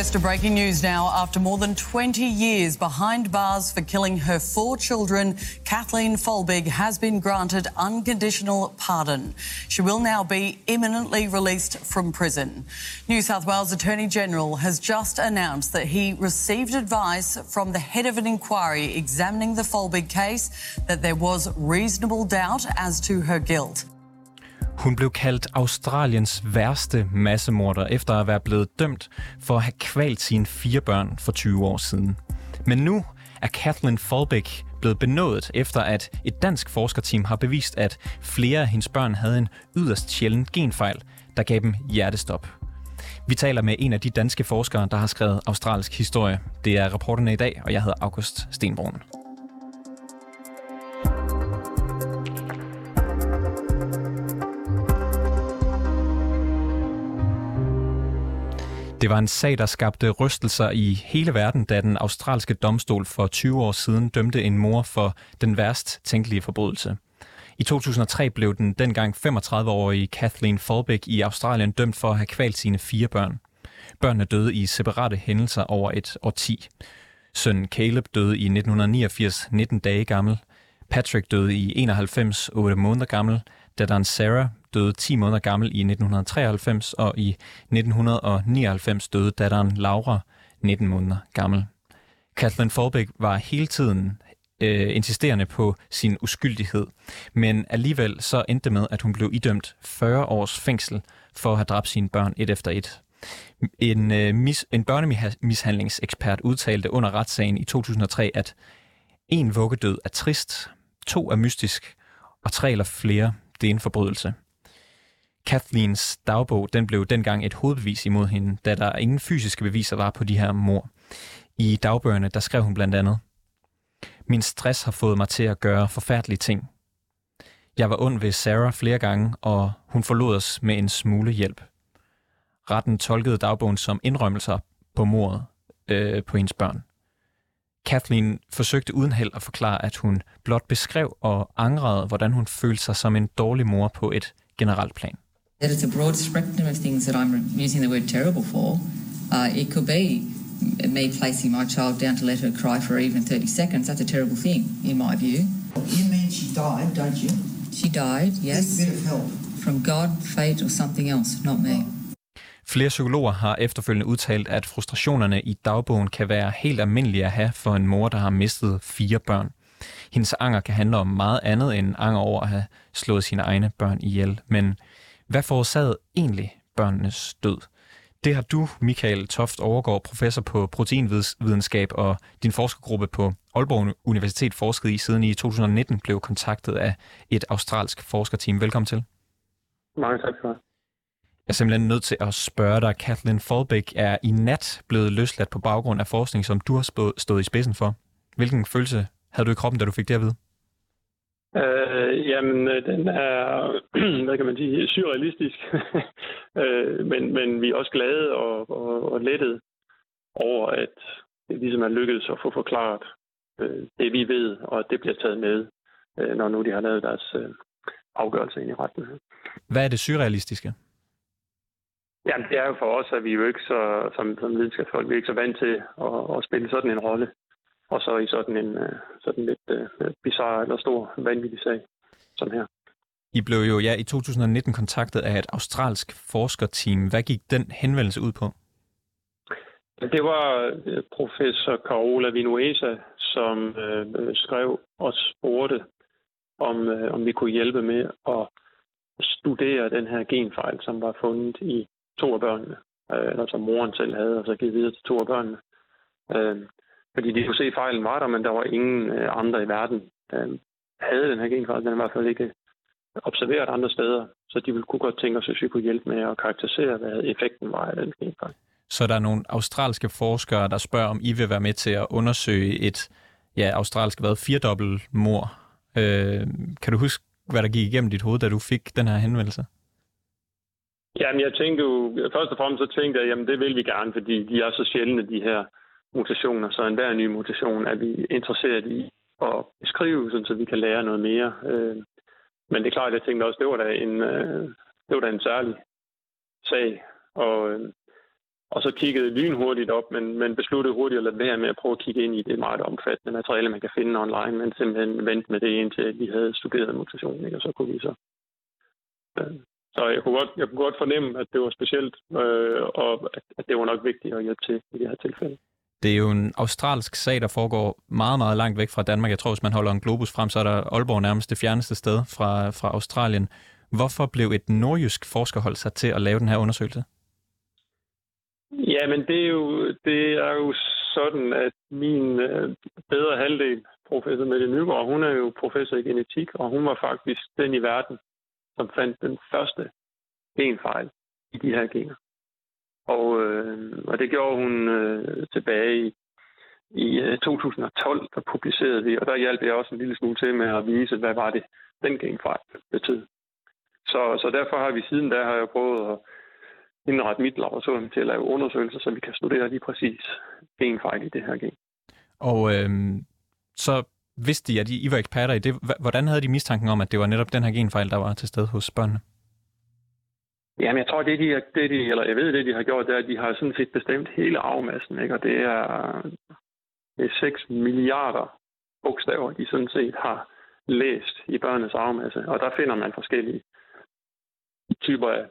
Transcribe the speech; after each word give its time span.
First, 0.00 0.14
to 0.14 0.18
breaking 0.18 0.54
news 0.54 0.82
now. 0.82 1.10
After 1.14 1.38
more 1.38 1.58
than 1.58 1.74
20 1.74 2.24
years 2.24 2.74
behind 2.74 3.30
bars 3.30 3.70
for 3.70 3.82
killing 3.82 4.16
her 4.16 4.38
four 4.38 4.78
children, 4.78 5.36
Kathleen 5.66 6.16
Folbig 6.16 6.66
has 6.66 6.96
been 6.96 7.20
granted 7.20 7.66
unconditional 7.76 8.74
pardon. 8.78 9.34
She 9.68 9.82
will 9.82 10.00
now 10.00 10.24
be 10.24 10.58
imminently 10.66 11.28
released 11.28 11.76
from 11.80 12.12
prison. 12.12 12.64
New 13.08 13.20
South 13.20 13.44
Wales 13.44 13.72
Attorney 13.72 14.06
General 14.06 14.56
has 14.56 14.80
just 14.80 15.18
announced 15.18 15.74
that 15.74 15.88
he 15.88 16.14
received 16.14 16.74
advice 16.74 17.36
from 17.52 17.72
the 17.72 17.78
head 17.78 18.06
of 18.06 18.16
an 18.16 18.26
inquiry 18.26 18.96
examining 18.96 19.54
the 19.54 19.60
Folbig 19.60 20.08
case 20.08 20.48
that 20.88 21.02
there 21.02 21.14
was 21.14 21.54
reasonable 21.58 22.24
doubt 22.24 22.64
as 22.78 23.02
to 23.02 23.20
her 23.20 23.38
guilt. 23.38 23.84
Hun 24.80 24.96
blev 24.96 25.10
kaldt 25.10 25.46
Australiens 25.54 26.42
værste 26.44 27.06
massemorder 27.12 27.86
efter 27.86 28.14
at 28.14 28.26
være 28.26 28.40
blevet 28.40 28.68
dømt 28.78 29.08
for 29.40 29.56
at 29.56 29.62
have 29.62 29.72
kvalt 29.80 30.20
sine 30.20 30.46
fire 30.46 30.80
børn 30.80 31.18
for 31.18 31.32
20 31.32 31.66
år 31.66 31.76
siden. 31.76 32.16
Men 32.66 32.78
nu 32.78 33.04
er 33.42 33.46
Kathleen 33.46 33.98
Folbig 33.98 34.44
blevet 34.80 34.98
benådet 34.98 35.50
efter 35.54 35.80
at 35.80 36.10
et 36.24 36.42
dansk 36.42 36.68
forskerteam 36.68 37.24
har 37.24 37.36
bevist, 37.36 37.78
at 37.78 37.98
flere 38.20 38.60
af 38.60 38.68
hendes 38.68 38.88
børn 38.88 39.14
havde 39.14 39.38
en 39.38 39.48
yderst 39.76 40.10
sjælden 40.10 40.46
genfejl, 40.52 41.02
der 41.36 41.42
gav 41.42 41.60
dem 41.60 41.74
hjertestop. 41.88 42.48
Vi 43.28 43.34
taler 43.34 43.62
med 43.62 43.76
en 43.78 43.92
af 43.92 44.00
de 44.00 44.10
danske 44.10 44.44
forskere, 44.44 44.88
der 44.90 44.96
har 44.96 45.06
skrevet 45.06 45.40
australsk 45.46 45.98
historie. 45.98 46.38
Det 46.64 46.78
er 46.78 46.94
reporterne 46.94 47.32
i 47.32 47.36
dag, 47.36 47.62
og 47.64 47.72
jeg 47.72 47.82
hedder 47.82 47.96
August 48.00 48.48
Stenbrun. 48.50 49.02
Det 59.00 59.10
var 59.10 59.18
en 59.18 59.28
sag, 59.28 59.58
der 59.58 59.66
skabte 59.66 60.10
rystelser 60.10 60.70
i 60.70 60.94
hele 61.04 61.34
verden, 61.34 61.64
da 61.64 61.80
den 61.80 61.96
australske 61.96 62.54
domstol 62.54 63.06
for 63.06 63.26
20 63.26 63.62
år 63.62 63.72
siden 63.72 64.08
dømte 64.08 64.42
en 64.42 64.58
mor 64.58 64.82
for 64.82 65.16
den 65.40 65.56
værst 65.56 66.00
tænkelige 66.04 66.42
forbrydelse. 66.42 66.96
I 67.58 67.64
2003 67.64 68.30
blev 68.30 68.56
den 68.56 68.72
dengang 68.72 69.16
35-årige 69.26 70.06
Kathleen 70.06 70.58
Folbig 70.58 71.08
i 71.08 71.20
Australien 71.20 71.70
dømt 71.70 71.96
for 71.96 72.10
at 72.10 72.16
have 72.16 72.26
kvalt 72.26 72.58
sine 72.58 72.78
fire 72.78 73.08
børn. 73.08 73.40
Børnene 74.00 74.24
døde 74.24 74.54
i 74.54 74.66
separate 74.66 75.16
hændelser 75.16 75.62
over 75.62 75.90
et 75.94 76.16
årti. 76.22 76.68
Sønnen 77.34 77.66
Caleb 77.66 78.06
døde 78.14 78.38
i 78.38 78.44
1989, 78.44 79.48
19 79.52 79.78
dage 79.78 80.04
gammel. 80.04 80.38
Patrick 80.90 81.30
døde 81.30 81.54
i 81.54 81.78
91, 81.78 82.50
8 82.52 82.76
måneder 82.76 83.06
gammel. 83.06 83.40
Datteren 83.78 84.04
Sarah 84.04 84.46
døde 84.74 84.92
10 84.92 85.16
måneder 85.16 85.38
gammel 85.38 85.66
i 85.66 85.80
1993, 85.80 86.92
og 86.92 87.14
i 87.16 87.28
1999 87.28 89.08
døde 89.08 89.30
datteren 89.30 89.76
Laura 89.76 90.20
19 90.62 90.88
måneder 90.88 91.16
gammel. 91.32 91.64
Kathleen 92.36 92.70
Forbæk 92.70 93.08
var 93.18 93.36
hele 93.36 93.66
tiden 93.66 94.22
øh, 94.60 94.96
insisterende 94.96 95.46
på 95.46 95.76
sin 95.90 96.16
uskyldighed, 96.20 96.86
men 97.34 97.64
alligevel 97.70 98.16
så 98.20 98.44
endte 98.48 98.64
det 98.64 98.72
med, 98.72 98.86
at 98.90 99.02
hun 99.02 99.12
blev 99.12 99.30
idømt 99.32 99.76
40 99.84 100.24
års 100.24 100.60
fængsel 100.60 101.02
for 101.36 101.50
at 101.50 101.56
have 101.56 101.64
dræbt 101.64 101.88
sine 101.88 102.08
børn 102.08 102.34
et 102.36 102.50
efter 102.50 102.70
et. 102.70 103.00
En, 103.78 104.10
øh, 104.10 104.34
mis, 104.34 104.66
en 104.72 104.84
børnemishandlingsekspert 104.84 106.40
udtalte 106.40 106.92
under 106.92 107.10
retssagen 107.10 107.58
i 107.58 107.64
2003, 107.64 108.30
at 108.34 108.54
en 109.28 109.54
vuggedød 109.54 109.98
er 110.04 110.08
trist, 110.08 110.70
to 111.06 111.30
er 111.30 111.36
mystisk, 111.36 111.94
og 112.44 112.52
tre 112.52 112.72
eller 112.72 112.84
flere, 112.84 113.32
det 113.60 113.66
er 113.66 113.70
en 113.70 113.80
forbrydelse. 113.80 114.34
Kathleens 115.46 116.16
dagbog 116.26 116.68
den 116.72 116.86
blev 116.86 117.06
dengang 117.06 117.46
et 117.46 117.54
hovedbevis 117.54 118.06
imod 118.06 118.26
hende, 118.26 118.58
da 118.64 118.74
der 118.74 118.96
ingen 118.96 119.20
fysiske 119.20 119.64
beviser 119.64 119.96
var 119.96 120.10
på 120.10 120.24
de 120.24 120.38
her 120.38 120.52
mor. 120.52 120.90
I 121.58 121.76
dagbøgerne 121.76 122.28
der 122.28 122.40
skrev 122.40 122.62
hun 122.62 122.74
blandt 122.74 122.94
andet, 122.94 123.18
Min 124.26 124.42
stress 124.42 124.82
har 124.82 124.92
fået 124.92 125.16
mig 125.16 125.28
til 125.28 125.42
at 125.42 125.60
gøre 125.60 125.88
forfærdelige 125.88 126.36
ting. 126.36 126.70
Jeg 127.78 127.90
var 127.90 128.00
ond 128.00 128.20
ved 128.20 128.32
Sarah 128.32 128.72
flere 128.72 128.98
gange, 128.98 129.34
og 129.40 129.72
hun 129.86 130.04
forlod 130.04 130.36
os 130.36 130.62
med 130.62 130.78
en 130.78 130.88
smule 130.88 131.30
hjælp. 131.32 131.62
Retten 132.70 132.98
tolkede 132.98 133.38
dagbogen 133.38 133.76
som 133.76 134.00
indrømmelser 134.02 134.58
på 134.94 135.04
mordet 135.04 135.44
øh, 135.88 136.24
på 136.24 136.36
hendes 136.36 136.52
børn. 136.52 136.84
Kathleen 137.86 138.40
forsøgte 138.52 138.94
uden 138.94 139.12
held 139.12 139.30
at 139.34 139.42
forklare, 139.42 139.84
at 139.84 139.96
hun 139.96 140.22
blot 140.44 140.68
beskrev 140.68 141.16
og 141.20 141.50
angrede, 141.56 142.06
hvordan 142.06 142.32
hun 142.32 142.46
følte 142.46 142.82
sig 142.82 142.96
som 142.96 143.16
en 143.16 143.26
dårlig 143.26 143.66
mor 143.66 143.88
på 143.88 144.10
et 144.10 144.34
generelt 144.58 144.94
plan. 144.94 145.18
That 145.60 145.70
it's 145.70 145.82
a 145.82 145.88
broad 145.88 146.16
spectrum 146.16 146.66
of 146.66 146.78
things 146.78 147.04
that 147.04 147.14
I'm 147.14 147.44
using 147.54 147.82
the 147.82 147.88
word 147.90 148.08
terrible 148.08 148.42
for. 148.42 148.78
Uh, 149.30 149.50
it 149.52 149.70
could 149.70 149.86
be 149.86 150.26
me 150.88 151.12
placing 151.18 151.52
my 151.52 151.66
child 151.66 151.98
down 151.98 152.16
to 152.16 152.24
let 152.24 152.38
her 152.40 152.50
cry 152.50 152.80
for 152.80 152.98
even 152.98 153.20
30 153.22 153.46
seconds. 153.46 153.86
That's 153.86 154.00
a 154.00 154.06
terrible 154.06 154.36
thing, 154.36 154.64
in 154.84 154.96
my 154.96 155.16
view. 155.16 155.44
You 155.76 156.04
mean 156.10 156.30
she 156.30 156.46
died, 156.54 156.94
don't 156.96 157.22
you? 157.22 157.28
She 157.72 157.90
died, 157.90 158.32
yes. 158.42 158.78
With 158.78 158.88
a 158.88 158.90
bit 158.90 159.00
of 159.00 159.06
help. 159.06 159.30
From 159.64 159.82
God, 159.82 160.08
fate, 160.22 160.62
or 160.62 160.70
something 160.70 161.10
else, 161.10 161.44
not 161.44 161.60
me. 161.60 161.84
Flere 162.66 162.88
psykologer 162.88 163.32
har 163.32 163.56
efterfølgende 163.56 164.06
udtalt, 164.06 164.48
at 164.48 164.66
frustrationerne 164.66 165.40
i 165.40 165.54
dagbogen 165.64 166.08
kan 166.08 166.28
være 166.28 166.52
helt 166.56 166.80
almindelige 166.80 167.24
at 167.24 167.30
have 167.30 167.50
for 167.54 167.76
en 167.76 167.86
mor, 167.86 168.08
der 168.08 168.18
har 168.18 168.30
mistet 168.30 168.78
fire 168.82 169.18
børn. 169.18 169.50
Hendes 170.12 170.34
anger 170.40 170.60
kan 170.60 170.74
handle 170.74 170.96
om 170.96 171.06
meget 171.06 171.40
andet 171.42 171.78
end 171.78 171.94
anger 171.98 172.20
over 172.20 172.40
at 172.40 172.48
have 172.48 172.64
slået 172.92 173.24
sine 173.24 173.42
egne 173.42 173.70
børn 173.78 173.98
ihjel. 174.02 174.40
Men 174.48 174.74
hvad 175.30 175.42
forårsagede 175.42 175.98
egentlig 176.16 176.60
børnenes 176.76 177.34
død? 177.34 177.58
Det 178.24 178.34
har 178.34 178.42
du, 178.42 178.68
Michael 178.80 179.28
Toft 179.28 179.60
Overgaard, 179.60 180.02
professor 180.02 180.42
på 180.42 180.66
proteinvidenskab 180.66 181.88
og 181.94 182.16
din 182.42 182.52
forskergruppe 182.52 183.06
på 183.06 183.32
Aalborg 183.54 183.94
Universitet 184.04 184.54
forsket 184.54 184.90
i 184.90 184.98
siden 184.98 185.24
i 185.24 185.34
2019 185.34 186.00
blev 186.00 186.20
kontaktet 186.20 186.76
af 186.76 186.94
et 187.30 187.44
australsk 187.48 188.02
forskerteam. 188.02 188.60
Velkommen 188.60 188.86
til. 188.86 189.04
Mange 189.96 190.18
tak 190.18 190.34
for 190.42 190.48
Jeg 190.48 190.56
er 191.48 191.52
simpelthen 191.52 191.88
nødt 191.88 192.02
til 192.02 192.16
at 192.20 192.34
spørge 192.34 192.80
dig, 192.80 192.96
Kathleen 192.96 193.40
Folbæk 193.40 193.92
er 193.96 194.18
i 194.22 194.30
nat 194.30 194.82
blevet 194.88 195.12
løsladt 195.12 195.50
på 195.50 195.58
baggrund 195.58 196.00
af 196.00 196.06
forskning, 196.06 196.44
som 196.44 196.60
du 196.60 196.74
har 196.74 197.12
stået 197.18 197.40
i 197.40 197.44
spidsen 197.44 197.74
for. 197.74 197.94
Hvilken 198.36 198.64
følelse 198.64 199.06
havde 199.30 199.46
du 199.46 199.50
i 199.50 199.54
kroppen, 199.54 199.78
da 199.78 199.84
du 199.84 199.90
fik 199.90 200.08
det 200.08 200.14
at 200.14 200.20
vide? 200.20 200.34
Øh, 201.56 202.28
jamen, 202.28 202.68
øh, 202.68 202.86
den 202.86 203.08
er, 203.08 203.40
hvad 204.24 204.36
kan 204.36 204.46
man 204.46 204.56
sige, 204.56 204.88
surrealistisk. 204.88 205.58
øh, 206.62 207.06
men, 207.06 207.32
men 207.32 207.60
vi 207.62 207.70
er 207.70 207.74
også 207.74 207.90
glade 207.90 208.34
og, 208.34 208.70
og, 208.70 209.12
og 209.12 209.20
lettet 209.20 209.60
over, 210.34 210.66
at 210.66 210.94
det 211.48 211.58
ligesom 211.58 211.82
er 211.82 211.88
lykkedes 211.88 212.28
at 212.28 212.38
få 212.42 212.50
forklaret 212.50 213.02
øh, 213.60 213.86
det, 213.98 214.12
vi 214.12 214.28
ved, 214.28 214.56
og 214.56 214.78
at 214.78 214.86
det 214.90 215.00
bliver 215.00 215.14
taget 215.14 215.38
med, 215.38 215.66
øh, 216.18 216.36
når 216.36 216.48
nu 216.48 216.62
de 216.62 216.70
har 216.70 216.80
lavet 216.80 217.02
deres 217.02 217.34
øh, 217.34 217.50
afgørelse 218.14 218.60
ind 218.60 218.70
i 218.70 218.74
retten. 218.74 219.06
Hvad 219.68 219.84
er 219.84 219.88
det 219.88 220.00
surrealistiske? 220.00 220.72
Jamen, 222.26 222.46
det 222.50 222.58
er 222.58 222.66
jo 222.66 222.76
for 222.78 222.90
os, 222.98 223.12
at 223.12 223.24
vi 223.24 223.32
jo 223.32 223.46
ikke 223.46 223.60
så, 223.60 224.10
som, 224.16 224.38
som 224.40 224.50
videnskabsfolk, 224.50 225.08
vi 225.08 225.12
er 225.12 225.16
ikke 225.16 225.32
så 225.32 225.40
vant 225.42 225.58
til 225.58 225.82
at, 226.06 226.36
at 226.36 226.44
spille 226.44 226.70
sådan 226.70 226.90
en 226.90 226.98
rolle 226.98 227.28
og 227.90 228.00
så 228.00 228.18
i 228.18 228.26
sådan 228.26 228.56
en 228.56 228.78
øh, 228.78 228.92
sådan 229.20 229.44
lidt 229.46 229.66
uh, 229.70 230.10
bizarre 230.24 230.62
eller 230.62 230.76
stor 230.76 231.12
vanvittig 231.16 231.60
sag 231.60 231.80
som 232.36 232.50
her. 232.50 232.66
I 233.32 233.40
blev 233.40 233.58
jo 233.72 233.78
ja, 233.78 233.94
i 233.98 234.02
2019 234.02 234.72
kontaktet 234.72 235.20
af 235.20 235.38
et 235.38 235.46
australsk 235.52 236.08
forskerteam. 236.32 237.00
Hvad 237.10 237.22
gik 237.22 237.40
den 237.50 237.70
henvendelse 237.70 238.20
ud 238.20 238.32
på? 238.32 238.46
Det 240.00 240.22
var 240.24 240.72
øh, 240.86 241.02
professor 241.16 241.76
Carola 241.88 242.30
Vinuesa, 242.30 242.96
som 243.18 243.76
øh, 243.76 244.06
skrev 244.34 244.80
og 244.98 245.12
spurgte, 245.14 245.84
om, 246.58 246.88
øh, 246.88 247.14
om 247.14 247.26
vi 247.26 247.32
kunne 247.32 247.50
hjælpe 247.50 247.82
med 247.82 248.10
at 248.28 248.48
studere 249.20 249.90
den 249.90 250.06
her 250.06 250.24
genfejl, 250.24 250.78
som 250.82 251.00
var 251.00 251.16
fundet 251.20 251.56
i 251.60 251.86
to 252.18 252.34
af 252.34 252.40
børnene, 252.40 252.76
øh, 253.12 253.30
eller 253.30 253.46
som 253.48 253.60
moren 253.60 253.94
selv 253.94 254.14
havde, 254.14 254.38
og 254.38 254.44
så 254.46 254.56
givet 254.56 254.74
videre 254.74 254.90
til 254.90 255.02
to 255.02 255.18
af 255.18 255.26
børnene. 255.26 255.58
Øh, 256.36 256.66
fordi 257.14 257.32
de 257.32 257.44
kunne 257.44 257.56
se, 257.56 257.64
at 257.64 257.74
fejlen 257.74 258.04
var 258.04 258.18
der, 258.18 258.26
men 258.26 258.44
der 258.44 258.50
var 258.50 258.64
ingen 258.64 259.10
øh, 259.10 259.36
andre 259.36 259.62
i 259.62 259.68
verden, 259.68 260.02
der 260.30 260.58
havde 261.00 261.30
den 261.30 261.38
her 261.38 261.48
genfejl. 261.48 261.80
Den 261.80 261.88
er 261.88 261.92
i 261.92 262.02
hvert 262.02 262.12
fald 262.12 262.26
ikke 262.26 262.50
observeret 263.14 263.68
andre 263.68 263.90
steder, 263.90 264.26
så 264.48 264.60
de 264.60 264.72
ville 264.72 264.88
kunne 264.88 265.00
godt 265.06 265.20
tænke 265.20 265.38
os, 265.38 265.46
hvis 265.46 265.62
vi 265.62 265.68
kunne 265.68 265.82
hjælpe 265.82 266.08
med 266.08 266.22
at 266.22 266.38
karakterisere, 266.38 266.96
hvad 266.96 267.20
effekten 267.24 267.72
var 267.72 267.84
af 267.84 267.96
den 267.96 268.12
genfejl. 268.20 268.54
Så 268.88 269.06
der 269.06 269.14
er 269.14 269.18
nogle 269.28 269.42
australske 269.48 270.08
forskere, 270.08 270.68
der 270.68 270.78
spørger, 270.78 271.08
om 271.08 271.20
I 271.22 271.32
vil 271.32 271.50
være 271.50 271.60
med 271.60 271.72
til 271.72 271.90
at 271.90 272.06
undersøge 272.10 272.80
et 272.88 273.08
ja, 273.56 273.70
australsk 273.74 274.20
hvad, 274.20 274.36
firedobbelt 274.46 275.02
mor. 275.12 275.42
Øh, 275.98 276.40
kan 276.82 276.92
du 276.92 276.98
huske, 276.98 277.24
hvad 277.52 277.62
der 277.62 277.68
gik 277.68 277.86
igennem 277.86 278.10
dit 278.10 278.22
hoved, 278.22 278.38
da 278.38 278.48
du 278.48 278.58
fik 278.58 278.96
den 278.96 279.08
her 279.08 279.18
henvendelse? 279.26 279.62
Jamen, 281.20 281.40
jeg 281.40 281.52
tænkte 281.54 281.82
jo, 281.82 281.92
først 282.32 282.50
og 282.52 282.56
fremmest 282.56 282.82
så 282.82 283.00
tænkte 283.00 283.20
jeg, 283.20 283.28
jamen 283.28 283.46
det 283.46 283.60
vil 283.60 283.76
vi 283.76 283.82
gerne, 283.82 284.12
fordi 284.12 284.36
de 284.50 284.56
er 284.62 284.70
så 284.70 284.84
sjældne, 284.92 285.22
de 285.32 285.40
her 285.48 285.64
mutationer, 286.14 286.70
så 286.70 286.82
enhver 286.82 287.12
ny 287.12 287.26
mutation 287.26 287.86
er 287.86 287.94
vi 287.94 288.26
interesseret 288.30 288.86
i 288.86 289.10
at 289.42 289.64
beskrive, 289.80 290.30
sådan, 290.30 290.44
så 290.44 290.54
vi 290.54 290.64
kan 290.64 290.78
lære 290.78 291.02
noget 291.02 291.20
mere. 291.20 291.54
Øh, 291.64 291.96
men 292.70 292.82
det 292.82 292.86
er 292.86 292.96
klart, 292.98 293.12
at 293.14 293.18
jeg 293.18 293.22
tænkte 293.22 293.44
også, 293.44 293.56
at 293.56 293.60
det 293.60 293.68
var 293.68 293.76
da 293.76 293.92
en, 293.92 294.22
øh, 294.22 294.62
det 295.08 295.14
var 295.16 295.20
da 295.20 295.28
en 295.28 295.40
særlig 295.40 295.74
sag. 296.64 297.02
Og, 297.34 297.70
øh, 297.70 297.92
og 298.70 298.82
så 298.82 298.90
kiggede 298.94 299.30
lynhurtigt 299.30 299.90
op, 299.90 300.10
men, 300.10 300.38
men 300.38 300.56
besluttede 300.56 300.94
hurtigt 300.94 301.18
at 301.18 301.24
lade 301.24 301.38
være 301.38 301.56
med 301.56 301.68
at 301.68 301.76
prøve 301.80 301.92
at 301.92 301.98
kigge 301.98 302.22
ind 302.22 302.34
i 302.34 302.42
det 302.42 302.58
meget 302.58 302.80
omfattende 302.80 303.32
materiale, 303.32 303.68
man 303.68 303.80
kan 303.80 303.90
finde 303.94 304.20
online, 304.20 304.58
men 304.58 304.72
simpelthen 304.72 305.26
vente 305.26 305.52
med 305.52 305.60
det 305.60 305.68
indtil 305.68 306.18
vi 306.18 306.26
havde 306.26 306.54
studeret 306.54 306.94
mutationen, 306.94 307.44
ikke? 307.44 307.56
og 307.56 307.62
så 307.62 307.72
kunne 307.72 307.92
vi 307.92 307.98
så. 307.98 308.14
Øh, 309.38 309.54
så 309.94 310.08
jeg 310.08 310.22
kunne, 310.22 310.38
godt, 310.38 310.50
jeg 310.56 310.68
kunne 310.68 310.84
godt 310.84 310.98
fornemme, 310.98 311.40
at 311.40 311.46
det 311.52 311.60
var 311.60 311.70
specielt, 311.70 312.16
øh, 312.32 312.82
og 312.94 313.12
at, 313.36 313.42
at 313.58 313.64
det 313.68 313.76
var 313.76 313.84
nok 313.84 314.04
vigtigt 314.04 314.34
at 314.34 314.42
hjælpe 314.42 314.64
til 314.66 314.82
i 314.94 314.98
det 314.98 315.08
her 315.08 315.16
tilfælde. 315.16 315.58
Det 316.02 316.12
er 316.12 316.16
jo 316.16 316.30
en 316.30 316.52
australsk 316.58 317.14
sag, 317.14 317.40
der 317.40 317.48
foregår 317.48 317.98
meget, 318.08 318.38
meget 318.38 318.56
langt 318.56 318.78
væk 318.78 318.90
fra 318.90 319.02
Danmark. 319.02 319.30
Jeg 319.30 319.38
tror, 319.38 319.50
hvis 319.50 319.62
man 319.62 319.72
holder 319.72 319.92
en 319.92 320.00
globus 320.00 320.32
frem, 320.32 320.48
så 320.48 320.58
er 320.58 320.64
der 320.64 320.94
Aalborg 320.94 321.22
nærmest 321.22 321.50
det 321.50 321.58
fjerneste 321.58 321.94
sted 321.94 322.18
fra, 322.36 322.70
fra 322.70 322.88
Australien. 322.88 323.48
Hvorfor 323.98 324.26
blev 324.26 324.48
et 324.58 324.68
nordjysk 324.68 325.32
forskerhold 325.32 325.76
sat 325.76 325.92
til 325.92 326.08
at 326.08 326.22
lave 326.22 326.38
den 326.38 326.48
her 326.48 326.56
undersøgelse? 326.56 327.02
Jamen, 328.72 329.20
det 329.28 329.38
er 329.44 329.48
jo, 329.58 329.88
det 330.04 330.22
er 330.48 330.52
jo 330.52 330.74
sådan, 331.14 331.52
at 331.52 331.72
min 331.90 332.40
øh, 332.40 332.76
bedre 333.10 333.36
halvdel, 333.36 333.84
professor 334.08 334.44
Mette 334.44 334.66
Nygaard, 334.66 335.06
hun 335.06 335.22
er 335.22 335.34
jo 335.42 335.52
professor 335.60 335.96
i 335.96 336.02
genetik, 336.02 336.48
og 336.54 336.70
hun 336.70 336.84
var 336.84 336.98
faktisk 337.00 337.40
den 337.56 337.74
i 337.74 337.82
verden, 337.82 338.18
som 338.76 338.90
fandt 338.94 339.16
den 339.20 339.38
første 339.52 339.90
genfejl 340.58 341.08
i 341.52 341.58
de 341.58 341.70
her 341.76 341.86
gener. 341.86 342.14
Og, 343.06 343.42
øh, 343.42 343.69
og 344.10 344.18
det 344.18 344.30
gjorde 344.30 344.56
hun 344.56 344.88
øh, 344.88 345.46
tilbage 345.52 346.06
i, 346.06 346.14
i 346.90 347.18
øh, 347.20 347.38
2012, 347.38 348.28
der 348.34 348.40
publicerede 348.52 349.04
vi, 349.04 349.18
og 349.18 349.26
der 349.26 349.36
hjalp 349.36 349.62
jeg 349.62 349.74
også 349.74 349.94
en 349.94 349.98
lille 349.98 350.16
smule 350.16 350.34
til 350.34 350.54
med 350.54 350.68
at 350.68 350.86
vise, 350.86 351.16
hvad 351.16 351.34
var 351.34 351.50
det, 351.50 351.62
den 352.02 352.18
genfejl 352.18 352.62
betød. 352.90 353.26
Så, 354.06 354.38
så 354.42 354.50
derfor 354.58 354.76
har 354.84 354.90
vi 354.90 355.02
siden 355.08 355.30
da, 355.30 355.44
har 355.44 355.56
jeg 355.56 355.68
prøvet 355.72 356.12
at 356.12 356.18
indrette 357.12 357.42
mit 357.42 357.58
laboratorium 357.58 358.10
til 358.10 358.20
at 358.20 358.26
lave 358.26 358.42
undersøgelser, 358.42 358.98
så 358.98 359.10
vi 359.10 359.20
kan 359.20 359.34
studere 359.34 359.68
lige 359.68 359.86
præcis 359.88 360.20
genfejl 360.78 361.22
i 361.22 361.28
det 361.28 361.42
her 361.46 361.56
gen. 361.56 361.76
Og 362.40 362.74
øh, 362.74 362.90
så 363.76 363.94
vidste 364.46 364.72
de, 364.72 364.80
at 364.80 364.88
I 364.88 365.08
var 365.10 365.16
eksperter 365.16 365.54
i 365.54 365.58
det. 365.58 365.74
Hvordan 366.00 366.28
havde 366.28 366.40
de 366.40 366.48
mistanken 366.48 366.88
om, 366.88 367.00
at 367.00 367.12
det 367.12 367.20
var 367.20 367.26
netop 367.26 367.52
den 367.52 367.64
her 367.64 367.72
genfejl, 367.72 368.10
der 368.10 368.16
var 368.16 368.34
til 368.34 368.48
stede 368.48 368.66
hos 368.66 368.90
børnene? 368.90 369.20
Jamen, 370.80 370.98
jeg 370.98 371.06
tror, 371.06 371.22
det 371.22 371.38
de, 371.38 371.62
det 371.74 371.90
de, 371.90 372.10
eller 372.10 372.24
jeg 372.24 372.36
ved, 372.36 372.52
det 372.52 372.66
de 372.66 372.74
har 372.74 372.82
gjort, 372.82 373.06
det 373.06 373.14
er, 373.14 373.18
at 373.18 373.28
de 373.28 373.36
har 373.36 373.54
sådan 373.54 373.74
set 373.76 373.92
bestemt 373.92 374.28
hele 374.28 374.58
afmassen, 374.58 375.22
ikke? 375.22 375.34
og 375.34 375.42
det 375.42 375.56
er, 375.56 376.22
det 377.16 377.24
er 377.24 377.34
6 377.40 377.70
milliarder 377.70 378.58
bogstaver, 379.02 379.52
de 379.52 379.66
sådan 379.66 379.88
set 379.88 380.14
har 380.18 380.50
læst 380.86 381.40
i 381.48 381.58
børnenes 381.58 381.94
arvemasse, 381.94 382.44
og 382.48 382.60
der 382.60 382.70
finder 382.76 382.94
man 382.94 383.12
forskellige 383.12 383.62
typer 385.00 385.28
af 385.30 385.46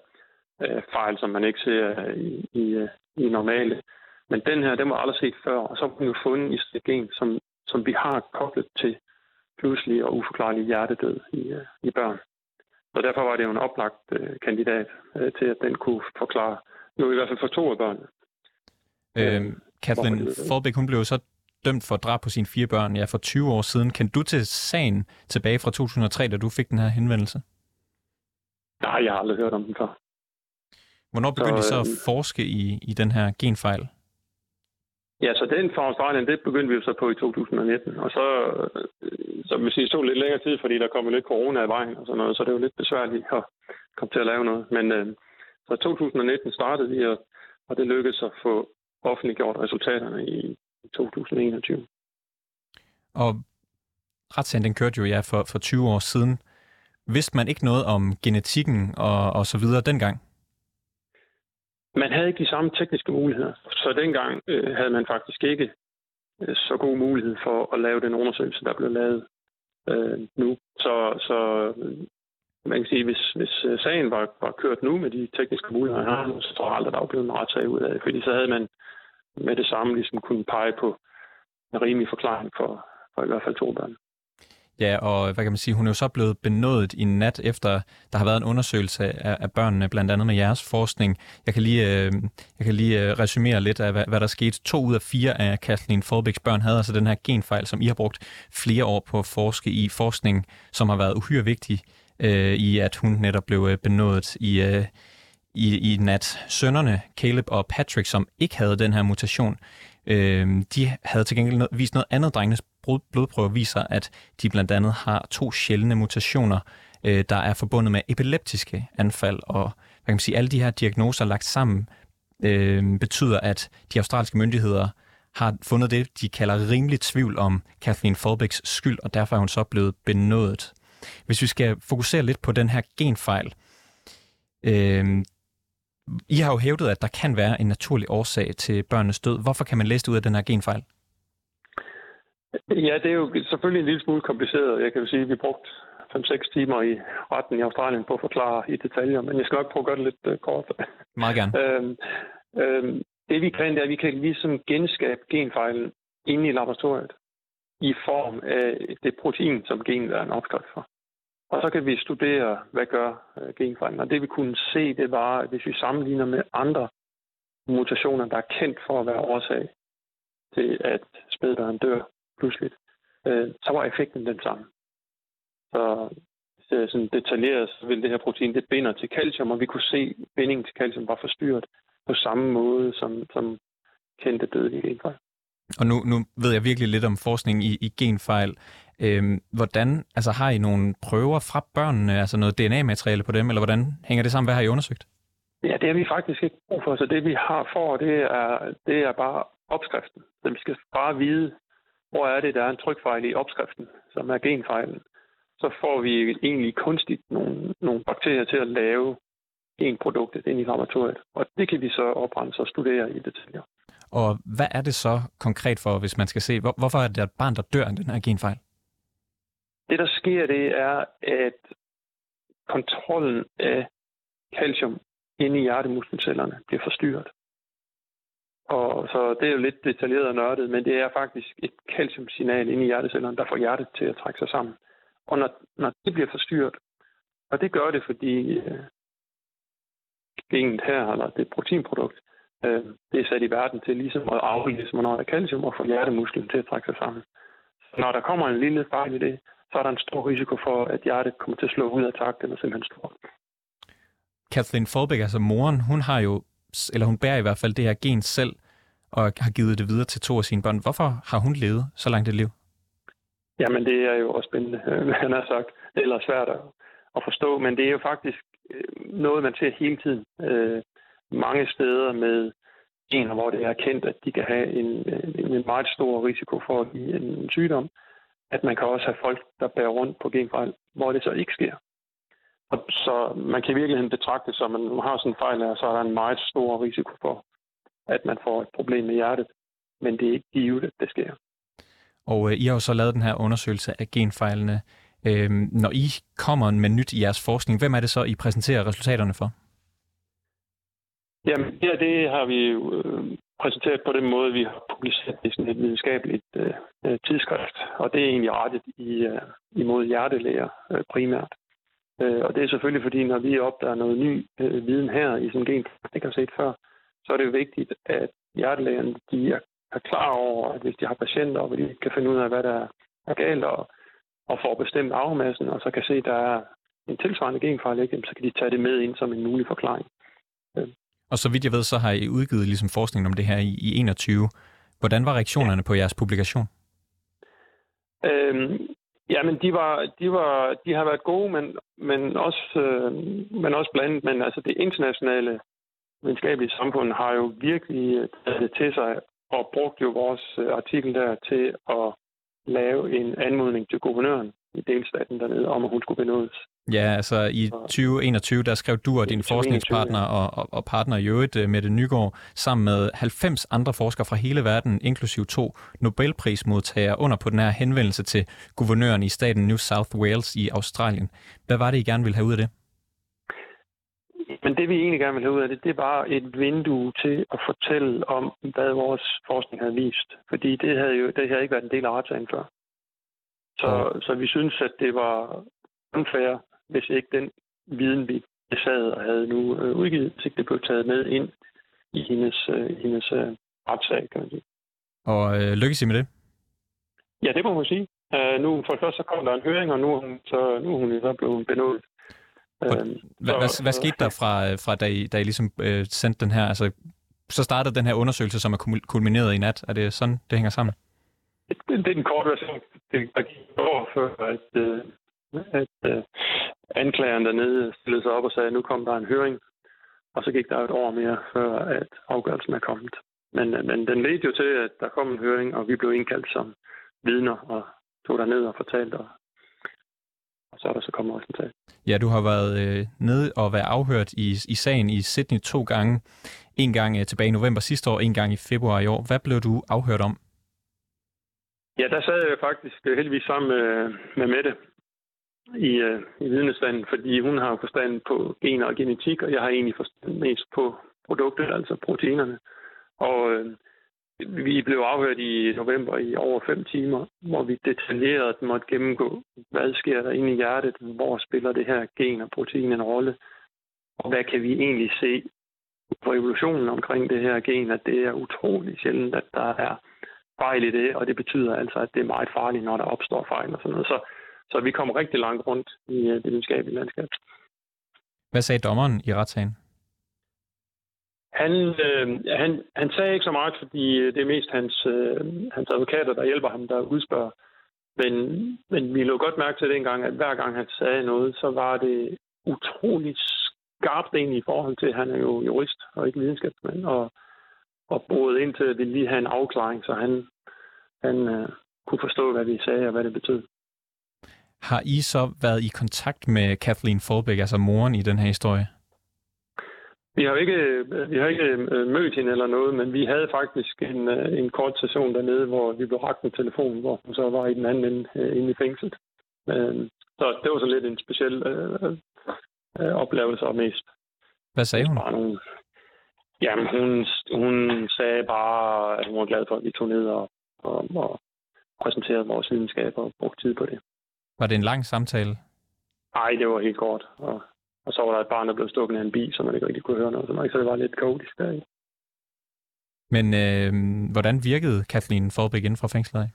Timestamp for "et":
6.77-6.83, 217.23-217.31, 231.57-231.71, 262.29-262.35, 288.61-288.67, 305.71-305.77, 376.27-376.59, 420.77-420.91, 538.41-538.53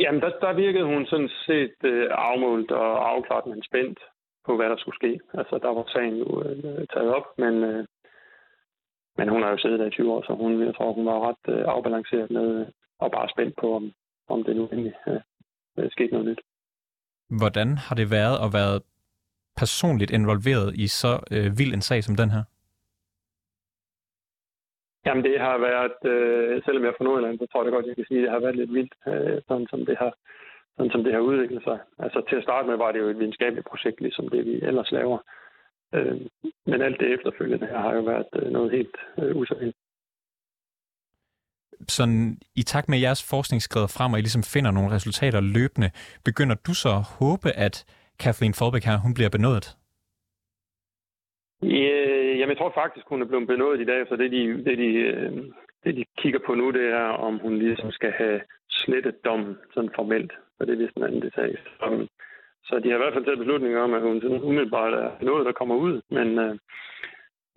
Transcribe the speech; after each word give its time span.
Jamen, 0.00 0.20
der, 0.20 0.30
der 0.44 0.52
virkede 0.52 0.86
hun 0.92 1.06
sådan 1.06 1.32
set 1.46 1.78
øh, 1.84 2.06
afmålt 2.10 2.70
og 2.70 3.10
afklaret, 3.12 3.46
men 3.46 3.62
spændt 3.62 3.98
på, 4.46 4.56
hvad 4.56 4.68
der 4.70 4.76
skulle 4.76 4.98
ske. 5.00 5.20
Altså, 5.34 5.58
der 5.58 5.70
var 5.76 5.84
sagen 5.94 6.16
jo 6.22 6.42
øh, 6.42 6.86
taget 6.92 7.10
op, 7.18 7.26
men, 7.38 7.54
øh, 7.70 7.84
men 9.18 9.28
hun 9.28 9.42
har 9.42 9.50
jo 9.50 9.58
siddet 9.58 9.78
der 9.78 9.86
i 9.86 9.90
20 9.90 10.12
år, 10.12 10.22
så 10.26 10.32
hun, 10.32 10.66
jeg 10.66 10.74
tror, 10.74 10.92
hun 10.92 11.06
var 11.06 11.28
ret 11.28 11.44
øh, 11.54 11.64
afbalanceret 11.66 12.30
med 12.30 12.60
øh, 12.60 12.66
og 12.98 13.10
bare 13.10 13.28
spændt 13.28 13.56
på, 13.60 13.76
om, 13.76 13.92
om 14.28 14.44
det 14.44 14.56
nu 14.56 14.64
egentlig 14.72 14.94
øh, 15.08 15.90
skete 15.90 16.12
noget 16.12 16.26
nyt. 16.28 16.40
Hvordan 17.40 17.68
har 17.86 17.94
det 17.94 18.10
været 18.10 18.36
at 18.44 18.52
være 18.58 18.80
personligt 19.56 20.10
involveret 20.10 20.74
i 20.74 20.86
så 20.86 21.12
øh, 21.34 21.58
vild 21.58 21.74
en 21.74 21.86
sag 21.88 22.04
som 22.04 22.16
den 22.16 22.30
her? 22.30 22.42
Jamen 25.06 25.24
det 25.24 25.40
har 25.40 25.58
været, 25.58 25.98
øh, 26.12 26.62
selvom 26.64 26.82
jeg 26.82 26.90
er 26.90 26.98
fra 26.98 27.04
Nordjylland, 27.04 27.38
så 27.38 27.46
tror 27.46 27.62
jeg 27.64 27.72
godt, 27.72 27.86
jeg 27.86 27.96
kan 27.96 28.08
sige, 28.08 28.18
at 28.18 28.24
det 28.24 28.30
har 28.30 28.40
været 28.44 28.56
lidt 28.56 28.74
vildt, 28.74 28.94
øh, 29.10 29.36
sådan, 29.48 29.66
som 29.70 29.86
det 29.86 29.96
har, 30.02 30.12
sådan 30.76 30.92
som 30.92 31.04
det 31.04 31.12
har 31.12 31.20
udviklet 31.20 31.62
sig. 31.62 31.78
Altså 31.98 32.18
til 32.28 32.36
at 32.36 32.42
starte 32.42 32.68
med 32.68 32.76
var 32.76 32.92
det 32.92 33.00
jo 33.00 33.08
et 33.08 33.18
videnskabeligt 33.18 33.68
projekt, 33.70 34.00
ligesom 34.00 34.28
det 34.28 34.44
vi 34.46 34.54
ellers 34.62 34.92
laver. 34.92 35.18
Øh, 35.94 36.20
men 36.66 36.82
alt 36.82 37.00
det 37.00 37.14
efterfølgende 37.14 37.66
her 37.66 37.78
har 37.78 37.94
jo 37.94 38.02
været 38.02 38.26
øh, 38.38 38.52
noget 38.52 38.70
helt 38.70 38.96
øh, 39.18 39.36
usædvanligt. 39.36 39.78
Sådan 41.88 42.38
i 42.54 42.62
takt 42.62 42.88
med, 42.88 42.98
at 42.98 43.02
jeres 43.02 43.30
forskning 43.30 43.62
skrider 43.62 43.86
frem, 43.96 44.12
og 44.12 44.18
I 44.18 44.22
ligesom 44.22 44.42
finder 44.42 44.70
nogle 44.70 44.90
resultater 44.90 45.40
løbende, 45.40 45.90
begynder 46.24 46.56
du 46.66 46.74
så 46.74 46.88
at 46.88 47.06
håbe, 47.18 47.48
at 47.66 47.76
Kathleen 48.18 48.54
Folbæk 48.54 48.84
her, 48.84 48.98
hun 49.04 49.14
bliver 49.14 49.30
benådet? 49.36 49.76
Ja, 51.62 51.96
jamen, 52.38 52.52
jeg 52.52 52.58
tror 52.58 52.72
faktisk, 52.74 53.06
hun 53.08 53.22
er 53.22 53.26
blevet 53.26 53.46
benådet 53.46 53.80
i 53.80 53.84
dag, 53.84 54.06
så 54.08 54.16
det 54.16 54.30
de, 54.30 54.64
det, 54.64 54.78
de, 54.78 54.90
øh, 55.10 55.32
det, 55.84 55.96
de 55.96 56.04
kigger 56.18 56.40
på 56.46 56.54
nu, 56.54 56.70
det 56.70 56.86
er, 57.00 57.08
om 57.26 57.38
hun 57.38 57.58
ligesom 57.58 57.90
skal 57.90 58.12
have 58.12 58.40
slettet 58.70 59.24
dommen 59.24 59.56
sådan 59.74 59.90
formelt, 59.94 60.32
og 60.58 60.66
det 60.66 60.72
er 60.72 60.78
vist 60.78 60.96
en 60.96 61.02
anden 61.02 61.22
detalje. 61.22 61.56
Så, 61.78 62.06
så 62.66 62.80
de 62.82 62.88
har 62.88 62.96
i 62.96 63.02
hvert 63.02 63.14
fald 63.14 63.24
taget 63.24 63.38
beslutning 63.38 63.76
om, 63.76 63.94
at 63.94 64.02
hun 64.02 64.20
sådan 64.20 64.42
umiddelbart 64.48 64.94
er 64.94 65.10
noget, 65.20 65.46
der 65.46 65.52
kommer 65.52 65.76
ud, 65.76 65.94
men, 66.10 66.28
øh, 66.38 66.58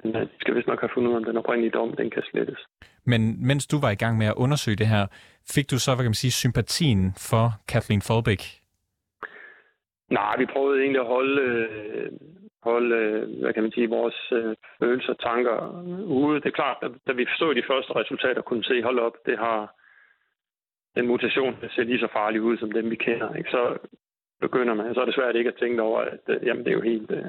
men 0.04 0.16
øh, 0.16 0.22
de 0.22 0.36
skal 0.40 0.56
vist 0.56 0.68
nok 0.68 0.80
have 0.80 0.94
fundet 0.94 1.10
ud 1.10 1.16
af, 1.16 1.20
om 1.20 1.24
den 1.24 1.38
oprindelige 1.38 1.76
dom, 1.78 1.94
den 1.96 2.10
kan 2.10 2.24
slettes. 2.32 2.60
Men 3.06 3.48
mens 3.48 3.68
du 3.68 3.78
var 3.86 3.92
i 3.92 4.02
gang 4.04 4.18
med 4.18 4.28
at 4.28 4.40
undersøge 4.44 4.78
det 4.78 4.88
her, 4.88 5.08
fik 5.56 5.72
du 5.72 5.78
så, 5.80 5.92
hvad 5.92 6.04
kan 6.04 6.14
man 6.14 6.24
sige, 6.24 6.32
sympatien 6.32 7.02
for 7.30 7.46
Kathleen 7.68 8.02
Folbæk 8.02 8.44
Nej, 10.10 10.38
vi 10.38 10.46
prøvede 10.46 10.82
egentlig 10.82 11.02
at 11.02 11.08
holde, 11.08 11.42
øh, 11.42 12.12
holde 12.64 12.98
hvad 13.42 13.54
kan 13.54 13.64
man 13.64 13.72
sige, 13.72 13.90
vores 13.90 14.20
øh, 14.32 14.56
følelser 14.80 15.14
og 15.14 15.20
tanker 15.20 15.58
ude. 16.04 16.42
Det 16.42 16.46
er 16.46 16.60
klart, 16.62 16.78
at 16.82 16.92
da 17.08 17.12
vi 17.14 17.26
forstod 17.26 17.56
de 17.56 17.70
første 17.70 17.96
resultater, 17.96 18.42
kunne 18.42 18.64
se, 18.64 18.84
hold 18.84 19.00
op, 19.00 19.16
det 19.26 19.38
har 19.38 19.76
den 20.96 21.08
mutation, 21.08 21.56
der 21.62 21.68
ser 21.70 21.84
lige 21.84 22.00
så 22.00 22.08
farlig 22.14 22.42
ud 22.42 22.58
som 22.58 22.72
dem, 22.72 22.90
vi 22.90 22.96
kender. 22.96 23.34
Ikke? 23.36 23.50
Så 23.50 23.78
begynder 24.42 24.74
man, 24.74 24.94
så 24.94 25.02
er 25.02 25.06
det 25.06 25.16
svært 25.16 25.36
ikke 25.36 25.54
at 25.54 25.60
tænke 25.60 25.82
over, 25.82 26.00
at 26.02 26.24
øh, 26.28 26.48
jamen, 26.48 26.64
det 26.64 26.72
er 26.72 26.80
jo 26.80 26.82
helt... 26.82 27.12
Øh, 27.12 27.26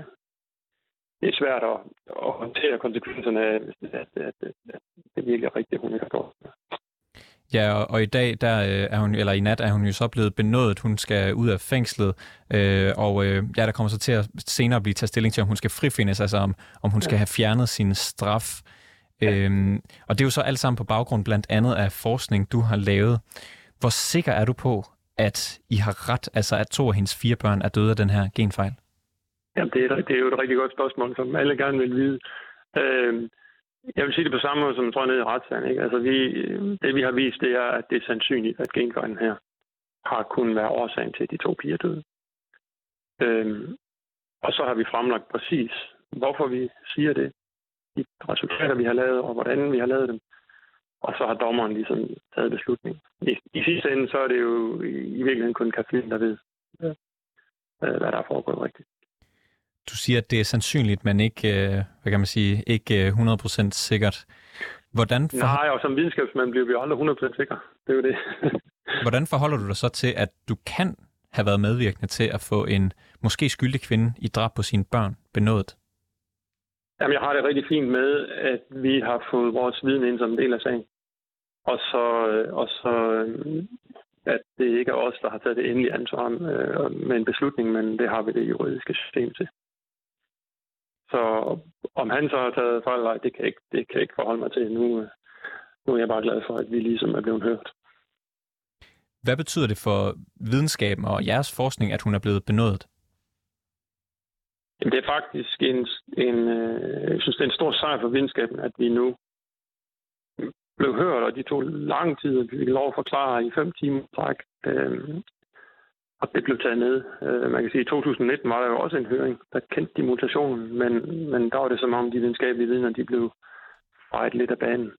det 1.20 1.28
er 1.28 1.38
svært 1.40 1.62
at, 1.62 1.78
at 2.26 2.32
håndtere 2.32 2.78
konsekvenserne 2.78 3.40
af, 3.46 3.54
at, 3.54 3.92
at, 3.92 4.08
at, 4.16 4.34
at 4.74 4.80
det 5.16 5.26
virkelig 5.26 5.56
rigtigt, 5.56 5.80
hun 5.80 5.92
ikke 5.92 6.04
har 6.04 6.08
gjort. 6.08 6.32
Ja, 7.54 7.72
og, 7.72 7.90
og 7.90 8.02
i 8.02 8.06
dag, 8.06 8.36
der 8.40 8.60
øh, 8.60 8.86
er 8.90 8.98
hun, 8.98 9.14
eller 9.14 9.32
i 9.32 9.40
nat 9.40 9.60
er 9.60 9.72
hun 9.72 9.86
jo 9.86 9.92
så 9.92 10.08
blevet 10.08 10.34
benådet. 10.34 10.78
Hun 10.78 10.98
skal 10.98 11.34
ud 11.34 11.48
af 11.48 11.60
fængslet, 11.60 12.14
øh, 12.54 12.92
og 12.96 13.24
øh, 13.24 13.44
ja, 13.56 13.66
der 13.66 13.72
kommer 13.72 13.88
så 13.88 13.98
til 13.98 14.12
at 14.12 14.28
senere 14.46 14.80
blive 14.80 14.94
taget 14.94 15.08
stilling 15.08 15.34
til, 15.34 15.40
om 15.40 15.46
hun 15.46 15.56
skal 15.56 15.70
frifindes, 15.70 16.20
altså 16.20 16.36
om, 16.36 16.54
om 16.82 16.90
hun 16.90 17.02
skal 17.02 17.18
have 17.18 17.26
fjernet 17.26 17.68
sin 17.68 17.94
straf. 17.94 18.60
Ja. 19.22 19.34
Øhm, 19.34 19.82
og 20.08 20.18
det 20.18 20.20
er 20.20 20.26
jo 20.26 20.30
så 20.30 20.40
alt 20.40 20.58
sammen 20.58 20.76
på 20.76 20.84
baggrund 20.84 21.24
blandt 21.24 21.46
andet 21.48 21.74
af 21.74 21.92
forskning, 21.92 22.52
du 22.52 22.60
har 22.60 22.76
lavet. 22.76 23.20
Hvor 23.80 23.88
sikker 23.88 24.32
er 24.32 24.44
du 24.44 24.52
på, 24.52 24.84
at 25.26 25.60
I 25.70 25.76
har 25.86 25.94
ret, 26.10 26.26
altså 26.38 26.54
at 26.56 26.68
to 26.76 26.88
af 26.88 26.94
hendes 26.94 27.14
fire 27.22 27.36
børn 27.44 27.60
er 27.62 27.68
døde 27.68 27.90
af 27.90 27.96
den 28.02 28.10
her 28.10 28.24
genfejl? 28.36 28.74
Jamen, 29.56 29.72
det 29.74 29.84
er, 29.84 29.94
det 30.08 30.14
er 30.16 30.22
jo 30.24 30.28
et 30.32 30.38
rigtig 30.42 30.56
godt 30.56 30.72
spørgsmål, 30.72 31.16
som 31.16 31.36
alle 31.36 31.56
gerne 31.56 31.78
vil 31.78 31.94
vide. 32.00 32.18
Øh, 32.76 33.28
jeg 33.96 34.04
vil 34.04 34.14
sige 34.14 34.24
det 34.24 34.32
på 34.32 34.38
samme 34.38 34.62
måde, 34.62 34.74
som 34.74 34.84
jeg 34.84 34.92
tror 34.92 35.06
nede 35.06 35.18
i 35.18 35.30
retssagen. 35.32 35.70
Ikke? 35.70 35.82
Altså, 35.82 35.98
vi, 35.98 36.16
det 36.82 36.94
vi 36.94 37.02
har 37.02 37.12
vist, 37.12 37.40
det 37.40 37.52
er, 37.52 37.68
at 37.78 37.84
det 37.90 37.96
er 37.96 38.06
sandsynligt, 38.06 38.60
at 38.60 38.72
genfejlen 38.72 39.18
her 39.18 39.34
har 40.04 40.22
kunnet 40.22 40.56
være 40.56 40.68
årsagen 40.68 41.12
til, 41.12 41.22
at 41.22 41.30
de 41.30 41.36
to 41.36 41.54
piger 41.60 41.76
døde. 41.76 42.02
Øhm, 43.22 43.76
og 44.42 44.52
så 44.52 44.62
har 44.64 44.74
vi 44.74 44.84
fremlagt 44.90 45.28
præcis, 45.28 45.72
hvorfor 46.16 46.46
vi 46.46 46.68
siger 46.94 47.12
det, 47.12 47.32
de 47.96 48.04
resultater, 48.28 48.74
vi 48.74 48.84
har 48.84 48.92
lavet, 48.92 49.20
og 49.20 49.34
hvordan 49.34 49.72
vi 49.72 49.78
har 49.78 49.86
lavet 49.86 50.08
dem. 50.08 50.20
Og 51.00 51.14
så 51.18 51.26
har 51.26 51.34
dommeren 51.34 51.72
ligesom 51.74 51.98
taget 52.34 52.50
beslutning. 52.50 53.00
I, 53.22 53.36
i 53.54 53.62
sidste 53.62 53.90
ende, 53.92 54.08
så 54.08 54.18
er 54.18 54.28
det 54.28 54.40
jo 54.40 54.82
i 54.82 55.22
virkeligheden 55.22 55.54
kun 55.54 55.70
Kathleen, 55.70 56.10
der 56.10 56.18
ved, 56.18 56.36
ja, 56.82 56.92
hvad 57.80 58.10
der 58.12 58.18
er 58.18 58.30
foregået 58.32 58.62
rigtigt. 58.62 58.88
Du 59.90 59.96
siger, 59.96 60.18
at 60.18 60.30
det 60.30 60.40
er 60.40 60.44
sandsynligt, 60.44 61.04
men 61.04 61.20
ikke, 61.20 61.48
øh, 61.48 61.74
hvad 62.02 62.10
kan 62.12 62.20
man 62.20 62.26
sige, 62.26 62.62
ikke 62.66 63.08
100% 63.08 63.66
øh, 63.66 63.72
sikkert. 63.72 64.26
Hvordan 64.92 65.22
for... 65.30 65.46
Nej, 65.46 65.68
og 65.68 65.80
som 65.80 65.96
videnskabsmand 65.96 66.50
bliver 66.50 66.66
vi 66.66 66.74
aldrig 66.78 66.98
100% 66.98 67.36
sikre. 67.36 67.58
Det 67.86 67.92
er 67.92 67.96
jo 67.96 68.02
det. 68.02 68.16
Hvordan 69.04 69.26
forholder 69.26 69.56
du 69.56 69.66
dig 69.66 69.76
så 69.76 69.88
til, 69.88 70.12
at 70.16 70.28
du 70.48 70.54
kan 70.66 70.96
have 71.32 71.46
været 71.46 71.60
medvirkende 71.60 72.06
til 72.06 72.30
at 72.36 72.46
få 72.50 72.64
en 72.64 72.92
måske 73.22 73.48
skyldig 73.48 73.80
kvinde 73.80 74.12
i 74.18 74.28
drab 74.28 74.50
på 74.56 74.62
sine 74.62 74.84
børn 74.92 75.16
benådet? 75.34 75.76
Jamen, 77.00 77.12
jeg 77.12 77.20
har 77.20 77.32
det 77.32 77.44
rigtig 77.44 77.64
fint 77.68 77.88
med, 77.88 78.28
at 78.28 78.62
vi 78.70 79.00
har 79.00 79.28
fået 79.30 79.54
vores 79.54 79.80
viden 79.84 80.04
ind 80.08 80.18
som 80.18 80.30
en 80.30 80.38
del 80.38 80.52
af 80.52 80.60
sagen. 80.60 80.84
Og 81.70 81.78
så, 81.90 82.04
øh, 82.28 82.54
og 82.60 82.68
så 82.68 82.92
at 84.26 84.42
det 84.58 84.78
ikke 84.78 84.90
er 84.90 85.02
os, 85.06 85.18
der 85.22 85.30
har 85.30 85.38
taget 85.38 85.56
det 85.56 85.70
endelige 85.70 85.94
ansvar 85.94 86.28
med 87.08 87.16
en 87.16 87.24
beslutning, 87.24 87.72
men 87.72 87.98
det 87.98 88.08
har 88.08 88.22
vi 88.22 88.32
det 88.32 88.48
juridiske 88.48 88.94
system 88.94 89.34
til. 89.34 89.48
Så 91.10 91.20
om 91.94 92.10
han 92.10 92.28
så 92.28 92.36
har 92.36 92.50
taget 92.50 92.84
fejl 92.84 92.98
eller 92.98 93.16
det 93.16 93.34
kan, 93.36 93.44
ikke, 93.44 93.60
det 93.72 93.88
kan 93.88 93.94
jeg 93.94 94.02
ikke 94.02 94.18
forholde 94.20 94.40
mig 94.40 94.52
til. 94.52 94.72
Nu, 94.72 95.06
nu 95.86 95.94
er 95.94 95.98
jeg 95.98 96.08
bare 96.08 96.22
glad 96.22 96.42
for, 96.46 96.58
at 96.58 96.70
vi 96.70 96.80
ligesom 96.80 97.14
er 97.14 97.20
blevet 97.20 97.42
hørt. 97.42 97.72
Hvad 99.22 99.36
betyder 99.36 99.66
det 99.66 99.82
for 99.84 100.14
videnskaben 100.50 101.04
og 101.04 101.26
jeres 101.26 101.56
forskning, 101.56 101.92
at 101.92 102.02
hun 102.02 102.14
er 102.14 102.18
blevet 102.18 102.44
benådet? 102.46 102.86
Det 104.82 104.94
er 104.94 105.12
faktisk 105.16 105.62
en, 105.62 105.88
en, 106.26 106.38
øh, 106.48 107.10
jeg 107.12 107.20
synes, 107.22 107.36
det 107.36 107.44
er 107.44 107.50
en 107.50 107.60
stor 107.60 107.72
sejr 107.72 108.00
for 108.00 108.08
videnskaben, 108.08 108.60
at 108.60 108.72
vi 108.78 108.88
nu 108.88 109.16
blev 110.80 110.94
hørt, 110.94 111.22
og 111.22 111.36
de 111.36 111.42
tog 111.42 111.62
lang 111.94 112.20
tid, 112.20 112.40
at 112.40 112.48
vi 112.52 112.58
fik 112.58 112.68
lov 112.68 112.88
at 112.88 112.98
forklare 113.00 113.44
i 113.44 113.50
fem 113.58 113.72
timer 113.72 114.02
træk, 114.16 114.38
øh, 114.66 115.20
og 116.20 116.26
det 116.34 116.44
blev 116.44 116.58
taget 116.58 116.78
ned. 116.78 116.96
Øh, 117.22 117.50
man 117.52 117.62
kan 117.62 117.70
sige, 117.70 117.80
at 117.80 117.86
i 117.86 117.90
2019 117.90 118.50
var 118.50 118.60
der 118.60 118.68
jo 118.68 118.78
også 118.80 118.96
en 118.96 119.06
høring, 119.06 119.40
der 119.52 119.60
kendte 119.74 119.92
de 119.96 120.02
mutationen, 120.02 120.78
men, 120.78 120.92
men 121.32 121.50
der 121.50 121.58
var 121.58 121.68
det 121.68 121.80
som 121.80 121.94
om, 121.94 122.10
de 122.10 122.20
videnskabelige 122.20 122.68
vidner, 122.68 122.90
de 122.90 123.04
blev 123.04 123.32
fejret 124.10 124.34
lidt 124.34 124.50
af 124.50 124.58
banen. 124.58 124.92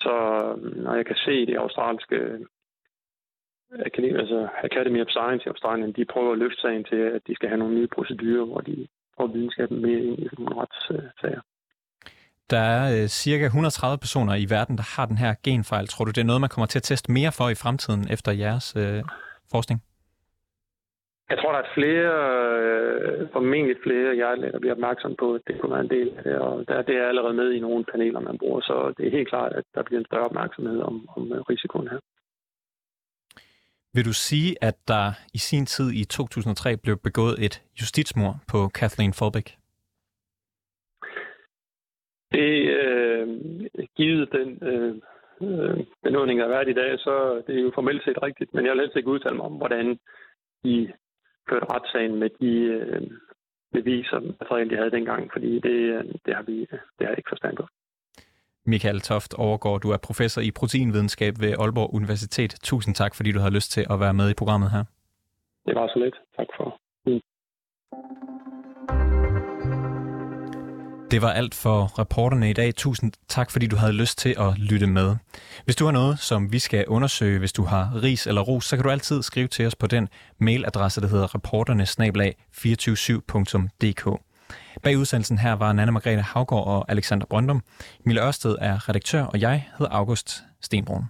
Så 0.00 0.14
øhm, 0.44 0.82
når 0.84 0.94
jeg 0.94 1.06
kan 1.06 1.16
se 1.16 1.46
det 1.46 1.56
australske 1.56 2.16
øh, 2.16 2.40
Academy, 3.86 4.18
altså 4.18 4.48
Academy 4.62 5.00
of 5.00 5.08
Science 5.08 5.46
i 5.46 5.48
Australien, 5.48 5.92
de 5.92 6.04
prøver 6.04 6.32
at 6.32 6.38
løfte 6.38 6.60
sagen 6.60 6.84
til, 6.84 6.96
at 6.96 7.22
de 7.26 7.34
skal 7.34 7.48
have 7.48 7.58
nogle 7.58 7.74
nye 7.74 7.94
procedurer, 7.96 8.44
hvor 8.44 8.60
de 8.60 8.88
får 9.16 9.26
videnskaben 9.26 9.82
med 9.82 9.90
ind 9.90 10.18
i 10.18 10.28
nogle 10.38 10.56
retssager. 10.60 11.40
Der 12.50 12.58
er 12.58 13.02
øh, 13.02 13.08
cirka 13.08 13.44
130 13.44 13.98
personer 13.98 14.34
i 14.34 14.46
verden, 14.50 14.76
der 14.76 14.96
har 14.96 15.06
den 15.06 15.18
her 15.18 15.34
genfejl. 15.44 15.86
Tror 15.86 16.04
du, 16.04 16.10
det 16.10 16.20
er 16.20 16.30
noget, 16.30 16.40
man 16.40 16.50
kommer 16.50 16.66
til 16.66 16.78
at 16.78 16.82
teste 16.82 17.12
mere 17.12 17.32
for 17.38 17.48
i 17.48 17.54
fremtiden 17.54 18.02
efter 18.10 18.32
jeres 18.32 18.76
øh, 18.76 19.02
forskning? 19.52 19.82
Jeg 21.30 21.38
tror, 21.38 21.52
der 21.52 21.58
er 21.58 21.74
flere, 21.78 22.14
øh, 22.64 23.28
formentlig 23.32 23.76
flere 23.86 24.14
hjertelæger, 24.14 24.52
der 24.52 24.58
bliver 24.58 24.74
opmærksom 24.74 25.14
på, 25.18 25.34
at 25.34 25.40
det 25.46 25.60
kunne 25.60 25.72
være 25.72 25.86
en 25.88 25.94
del 25.96 26.08
af 26.18 26.22
det, 26.24 26.38
og 26.38 26.64
der, 26.68 26.82
det 26.82 26.96
er 26.96 27.08
allerede 27.08 27.34
med 27.34 27.52
i 27.52 27.60
nogle 27.60 27.84
paneler, 27.92 28.20
man 28.20 28.38
bruger, 28.38 28.60
så 28.60 28.94
det 28.96 29.06
er 29.06 29.10
helt 29.10 29.28
klart, 29.28 29.52
at 29.52 29.64
der 29.74 29.82
bliver 29.82 30.00
en 30.00 30.06
større 30.06 30.28
opmærksomhed 30.30 30.80
om, 30.80 31.08
om 31.16 31.32
øh, 31.32 31.40
risikoen 31.40 31.88
her. 31.88 31.98
Vil 33.94 34.04
du 34.04 34.12
sige, 34.12 34.56
at 34.60 34.74
der 34.88 35.12
i 35.34 35.38
sin 35.38 35.66
tid 35.66 35.92
i 35.92 36.04
2003 36.04 36.76
blev 36.76 36.96
begået 36.96 37.44
et 37.44 37.62
justitsmord 37.80 38.36
på 38.52 38.68
Kathleen 38.68 39.12
Folbæk? 39.12 39.57
Det 42.32 42.52
øh, 42.82 43.28
givet 43.96 44.32
den 44.32 44.68
øh, 44.70 44.94
øh, 45.42 45.84
benådning, 46.02 46.38
der 46.38 46.46
har 46.46 46.54
været 46.54 46.68
i 46.68 46.80
dag, 46.82 46.98
så 46.98 47.42
det 47.46 47.58
er 47.58 47.62
jo 47.62 47.72
formelt 47.74 48.04
set 48.04 48.22
rigtigt, 48.22 48.54
men 48.54 48.64
jeg 48.64 48.72
vil 48.72 48.80
helst 48.80 48.96
ikke 48.96 49.08
udtale 49.08 49.36
mig 49.36 49.44
om, 49.44 49.52
hvordan 49.52 49.98
de 50.64 50.92
førte 51.48 51.66
retssagen 51.74 52.14
med 52.18 52.30
de 52.40 52.54
øh, 52.76 53.02
beviser, 53.72 54.20
materiale, 54.20 54.70
de 54.70 54.76
havde 54.76 54.90
dengang, 54.90 55.30
fordi 55.32 55.60
det, 55.60 55.78
øh, 55.94 56.04
det, 56.26 56.34
har 56.34 56.42
vi 56.42 56.60
det 56.60 57.02
har 57.06 57.08
jeg 57.08 57.18
ikke 57.18 57.34
forstand 57.34 57.56
på. 57.56 57.66
Michael 58.66 59.00
Toft 59.00 59.34
overgår, 59.34 59.78
du 59.78 59.90
er 59.90 59.96
professor 59.96 60.42
i 60.42 60.50
proteinvidenskab 60.50 61.34
ved 61.40 61.52
Aalborg 61.62 61.94
Universitet. 61.94 62.52
Tusind 62.62 62.94
tak, 62.94 63.14
fordi 63.14 63.32
du 63.32 63.40
har 63.40 63.50
lyst 63.50 63.70
til 63.72 63.84
at 63.90 64.00
være 64.00 64.14
med 64.14 64.30
i 64.30 64.34
programmet 64.34 64.70
her. 64.70 64.84
Det 65.66 65.74
var 65.74 65.88
så 65.88 65.98
lidt. 66.04 66.16
Tak 66.36 66.46
for. 66.56 66.80
Mm. 67.06 67.20
Det 71.10 71.22
var 71.22 71.30
alt 71.30 71.54
for 71.54 71.98
reporterne 71.98 72.50
i 72.50 72.52
dag. 72.52 72.74
Tusind 72.74 73.12
tak, 73.28 73.50
fordi 73.50 73.66
du 73.66 73.76
havde 73.76 73.92
lyst 73.92 74.18
til 74.18 74.34
at 74.38 74.58
lytte 74.58 74.86
med. 74.86 75.16
Hvis 75.64 75.76
du 75.76 75.84
har 75.84 75.92
noget, 75.92 76.18
som 76.18 76.52
vi 76.52 76.58
skal 76.58 76.86
undersøge, 76.86 77.38
hvis 77.38 77.52
du 77.52 77.64
har 77.64 78.02
ris 78.02 78.26
eller 78.26 78.40
ros, 78.40 78.64
så 78.64 78.76
kan 78.76 78.84
du 78.84 78.90
altid 78.90 79.22
skrive 79.22 79.48
til 79.48 79.66
os 79.66 79.74
på 79.74 79.86
den 79.86 80.08
mailadresse, 80.38 81.00
der 81.00 81.08
hedder 81.08 81.34
reporterne 81.34 81.82
247dk 81.82 84.24
Bag 84.82 84.98
udsendelsen 84.98 85.38
her 85.38 85.52
var 85.52 85.72
Nanne 85.72 85.92
Margrethe 85.92 86.22
Havgård 86.22 86.66
og 86.66 86.84
Alexander 86.88 87.26
Brøndum. 87.26 87.62
Mille 88.04 88.26
Ørsted 88.26 88.56
er 88.60 88.88
redaktør, 88.88 89.22
og 89.22 89.40
jeg 89.40 89.68
hedder 89.78 89.92
August 89.92 90.42
Stenbrun. 90.60 91.04